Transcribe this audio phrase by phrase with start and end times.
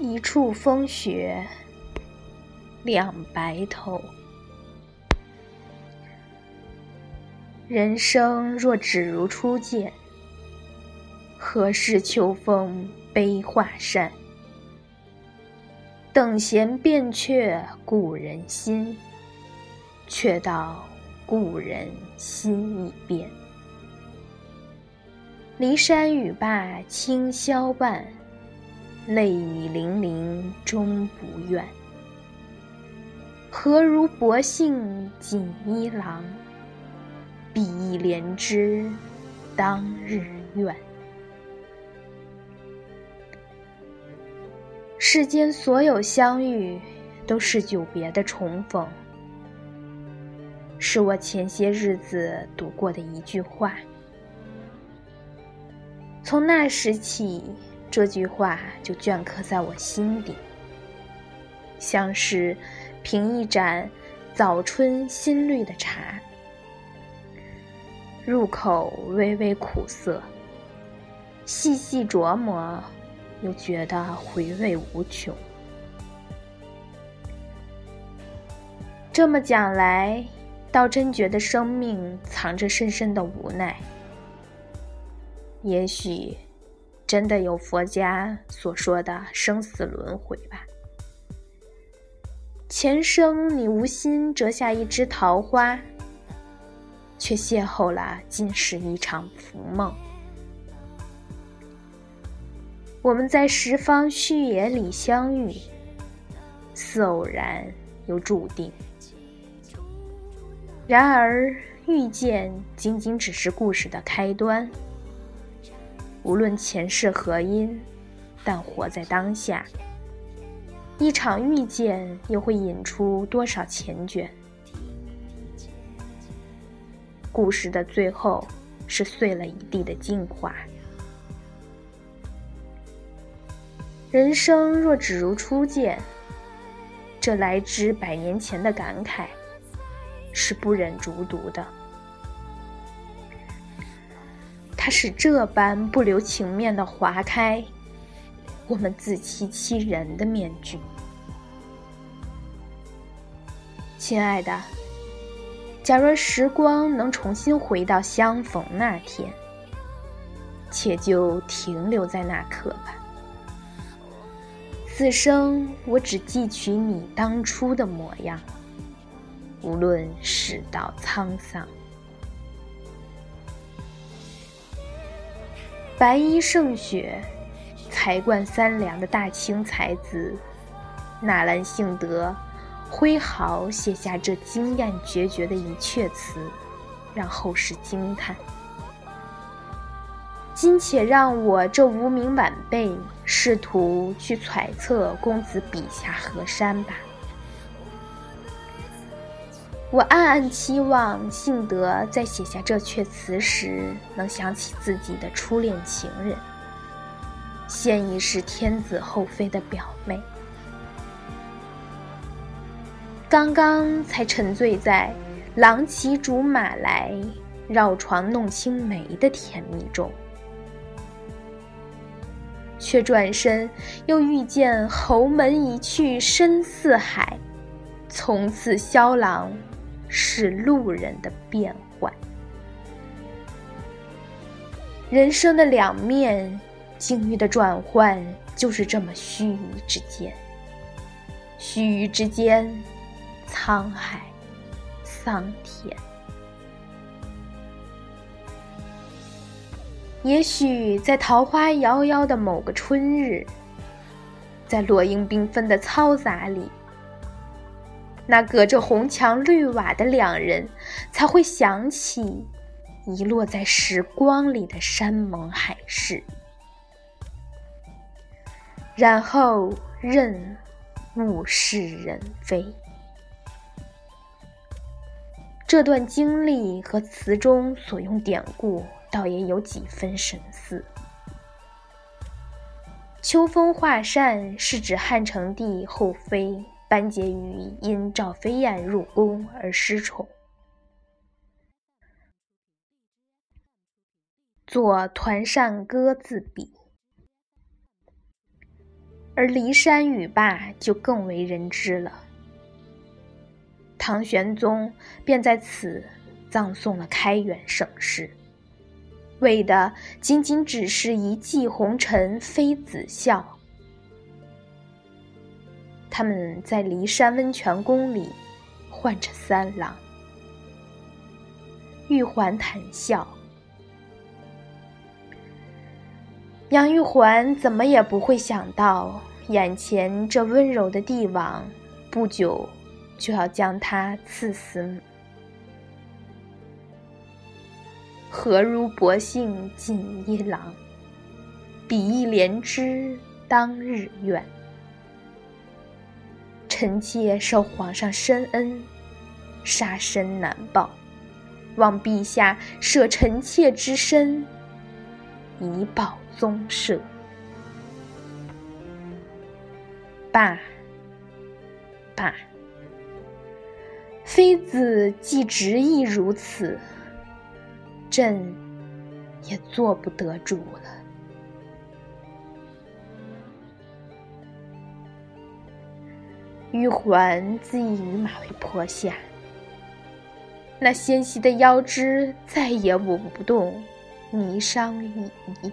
[0.00, 1.46] 一处风雪
[2.84, 4.00] 两白头。
[7.68, 9.92] 人生若只如初见，
[11.38, 14.10] 何事秋风悲画扇？
[16.14, 18.96] 等闲变却故人心，
[20.08, 20.82] 却道
[21.26, 23.30] 故人心已变。
[25.58, 28.04] 骊山语罢清宵半，
[29.06, 31.64] 泪雨霖铃终不怨。
[33.50, 36.22] 何如薄幸锦衣郎？
[37.52, 38.88] 比翼连枝
[39.56, 40.24] 当日
[40.54, 40.74] 愿。
[44.98, 46.78] 世间所有相遇，
[47.26, 48.86] 都是久别的重逢。
[50.78, 53.74] 是我前些日子读过的一句话。
[56.22, 57.42] 从那时起，
[57.90, 60.36] 这句话就镌刻在我心底，
[61.78, 62.56] 像是
[63.02, 63.90] 品一盏
[64.32, 66.20] 早春新绿的茶。
[68.24, 70.22] 入口微微苦涩，
[71.44, 72.80] 细细琢磨，
[73.42, 75.34] 又觉得回味无穷。
[79.12, 80.24] 这么讲来，
[80.70, 83.76] 倒真觉得生命藏着深深的无奈。
[85.62, 86.36] 也许，
[87.10, 90.64] 真的有佛家所说的生死轮回吧。
[92.68, 95.76] 前生你无心折下一枝桃花。
[97.18, 99.92] 却邂逅了今世一场浮梦。
[103.02, 105.52] 我们在十方虚野里相遇，
[106.74, 107.66] 似偶然
[108.06, 108.70] 又注定。
[110.86, 111.52] 然而
[111.88, 114.70] 遇见仅仅只是故事的开端。
[116.22, 117.80] 无论前世何因，
[118.44, 119.64] 但活在当下，
[120.98, 124.28] 一场遇见又会引出多少缱绻？
[127.32, 128.46] 故事的最后，
[128.86, 130.54] 是碎了一地的镜花。
[134.10, 135.98] 人生若只如初见，
[137.20, 139.26] 这来之百年前的感慨，
[140.32, 141.64] 是不忍逐读的。
[144.82, 147.62] 它是这般不留情面的划开
[148.66, 150.78] 我们自欺欺人的面具。
[153.98, 154.58] 亲爱的。
[155.82, 159.30] 假若时光能重新回到相逢那天，
[160.70, 162.94] 且就停留在那刻吧。
[164.86, 168.38] 此生我只记取你当初的模样，
[169.62, 171.66] 无论世道沧桑。
[176.00, 177.22] 白衣胜雪，
[177.90, 180.34] 才冠三良的大清才子
[181.20, 182.34] 纳兰性德。
[182.88, 186.40] 挥毫写下这惊艳决绝的一阙词，
[187.14, 188.34] 让后世惊叹。
[190.54, 192.90] 今且让我这无名晚辈
[193.26, 196.94] 试图去揣测公子笔下河山吧。
[199.92, 206.36] 我暗暗期望幸德在写下这阙词时，能想起自己的初恋情人，
[207.66, 210.20] 现已是天子后妃的表妹。
[213.28, 215.12] 刚刚才沉醉在
[215.56, 217.12] “郎骑竹马来，
[217.68, 220.08] 绕床弄青梅”的甜蜜中，
[222.78, 223.68] 却转身
[224.06, 227.36] 又遇见侯门一去深似海，
[228.08, 229.50] 从此萧郎
[230.10, 232.12] 是路人的变幻。
[235.08, 236.60] 人生的两面，
[236.98, 238.22] 境遇的转换，
[238.54, 240.30] 就是这么须臾之间。
[241.58, 242.70] 须臾之间。
[243.52, 244.20] 沧海
[245.02, 245.96] 桑田，
[250.22, 253.44] 也许在桃花夭夭的某个春日，
[254.68, 256.70] 在落英缤纷的嘈杂里，
[258.30, 260.68] 那隔着红墙绿瓦的两人，
[261.10, 262.46] 才会想起
[263.04, 266.22] 遗落在时光里的山盟海誓，
[268.94, 270.56] 然后任
[271.16, 272.64] 物是人非。
[275.66, 280.84] 这段经历和词中所用典故，倒也有几分神似。
[283.20, 290.28] 秋风画扇是指汉成帝后妃班婕妤因赵飞燕入宫而失宠，
[294.66, 296.72] 作团扇歌自比。
[299.36, 302.24] 而骊山语罢就更为人知了。
[303.96, 304.92] 唐玄宗
[305.24, 306.04] 便在此
[306.50, 308.28] 葬送了开元盛世，
[309.38, 313.59] 为的仅仅只是一骑红尘妃子笑。
[316.10, 318.28] 他们在骊山温泉宫里
[318.90, 319.94] 唤着三郎，
[322.08, 323.26] 玉环谈笑。
[326.70, 331.64] 杨玉环怎么也不会想到，眼前这温柔的帝王，
[332.10, 332.68] 不久
[333.18, 334.96] 就要将他赐死。
[338.28, 340.72] 何如薄幸锦衣郎，
[341.88, 343.18] 比翼连枝
[343.48, 344.44] 当日愿。
[346.80, 348.82] 臣妾受皇上深恩，
[349.64, 350.88] 杀身难报，
[351.76, 354.46] 望陛下舍臣妾之身，
[355.60, 356.98] 以保宗社。
[360.32, 360.58] 罢，
[362.16, 362.34] 罢，
[364.24, 366.78] 妃子既执意如此，
[368.08, 368.54] 朕
[369.44, 370.99] 也做不得主了。
[376.80, 379.12] 玉环自缢于马嵬坡下，
[380.78, 383.84] 那纤细的腰肢再也舞不动
[384.32, 385.28] 霓裳羽
[385.62, 385.70] 衣，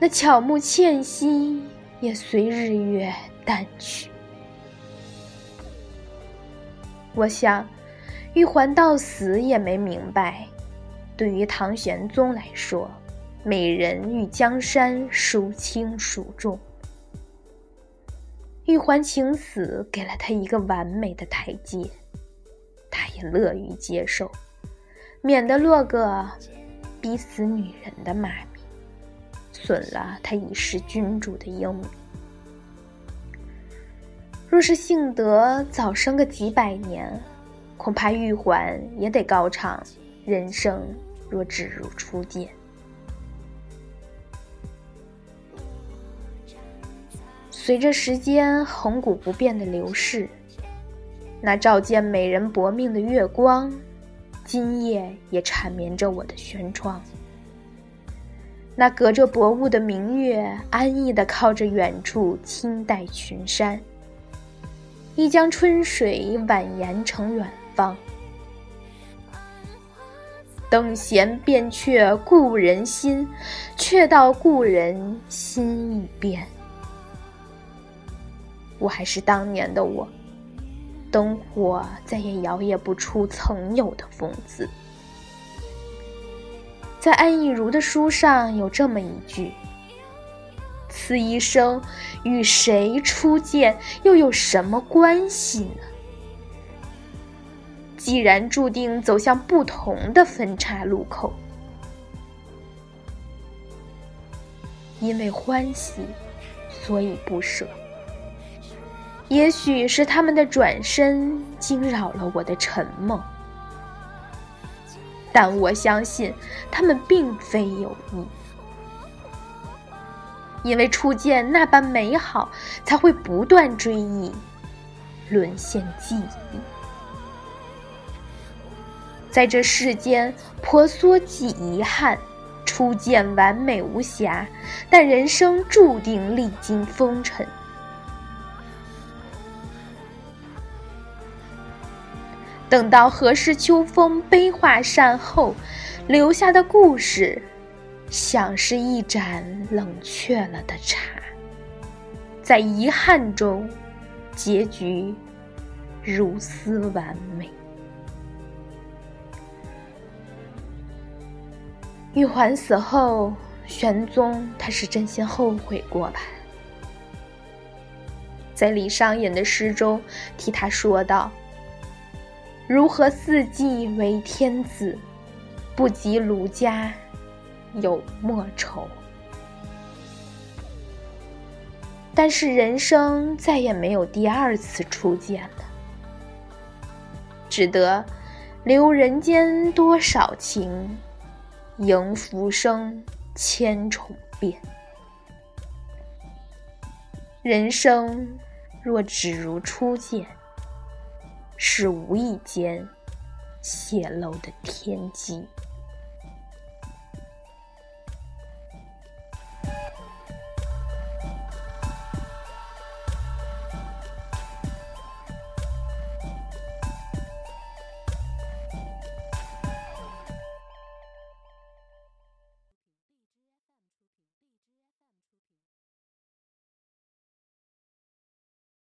[0.00, 1.62] 那巧目倩兮
[2.00, 3.14] 也随日月
[3.44, 4.10] 淡去。
[7.14, 7.64] 我想，
[8.34, 10.48] 玉环到死也没明白，
[11.16, 12.90] 对于唐玄宗来说，
[13.44, 16.58] 美人与江山孰轻孰重。
[18.70, 21.78] 玉环情死，给了他一个完美的台阶，
[22.88, 24.30] 他也乐于接受，
[25.22, 26.24] 免得落个
[27.00, 28.62] 逼死女人的骂名，
[29.50, 31.84] 损了他已是君主的英名。
[34.48, 37.20] 若是幸得早生个几百年，
[37.76, 39.82] 恐怕玉环也得高唱
[40.24, 40.80] “人生
[41.28, 42.48] 若只如初见”。
[47.70, 50.28] 随着时间恒古不变的流逝，
[51.40, 53.72] 那照见美人薄命的月光，
[54.44, 57.00] 今夜也缠绵着我的轩窗。
[58.74, 63.80] 那隔着薄雾的明月，安逸地靠着远处青黛群山，
[65.14, 67.96] 一江春水蜿蜒成远方。
[70.68, 73.28] 等闲变却故人心，
[73.76, 76.44] 却道故人心已变。
[78.80, 80.08] 我还是当年的我，
[81.12, 84.68] 灯火再也摇曳不出曾有的风姿。
[86.98, 89.52] 在安逸如的书上有这么一句
[90.88, 91.80] ：“此一生
[92.24, 95.82] 与谁初见，又有什么关系呢？
[97.98, 101.34] 既然注定走向不同的分岔路口，
[105.00, 106.00] 因为欢喜，
[106.70, 107.68] 所以不舍。”
[109.30, 113.22] 也许是他们的转身惊扰了我的沉梦，
[115.32, 116.34] 但我相信
[116.68, 118.26] 他们并非有意，
[120.64, 122.50] 因为初见那般美好，
[122.84, 124.32] 才会不断追忆，
[125.28, 126.58] 沦陷记忆。
[129.30, 132.18] 在这世间，婆娑即遗憾，
[132.66, 134.44] 初见完美无瑕，
[134.90, 137.46] 但人生注定历经风尘。
[142.70, 145.56] 等到何事秋风悲画扇后，
[146.06, 147.42] 留下的故事，
[148.08, 151.00] 像是一盏冷却了的茶，
[152.44, 153.68] 在遗憾中，
[154.36, 155.12] 结局
[156.04, 157.50] 如斯完美。
[162.14, 163.34] 玉环死后，
[163.66, 166.20] 玄宗他是真心后悔过吧？
[168.54, 170.00] 在李商隐的诗中，
[170.38, 171.32] 替他说道。
[172.70, 174.96] 如何四季为天子，
[175.74, 176.92] 不及卢家
[177.74, 178.86] 有莫愁。
[182.14, 185.64] 但是人生再也没有第二次初见了，
[187.48, 188.04] 只得
[188.62, 190.96] 留人间多少情，
[191.78, 193.02] 迎浮生
[193.34, 194.56] 千重变。
[197.42, 198.38] 人生
[198.80, 200.24] 若只如初见。
[201.62, 202.88] 是无意间
[203.60, 205.44] 泄露的天机。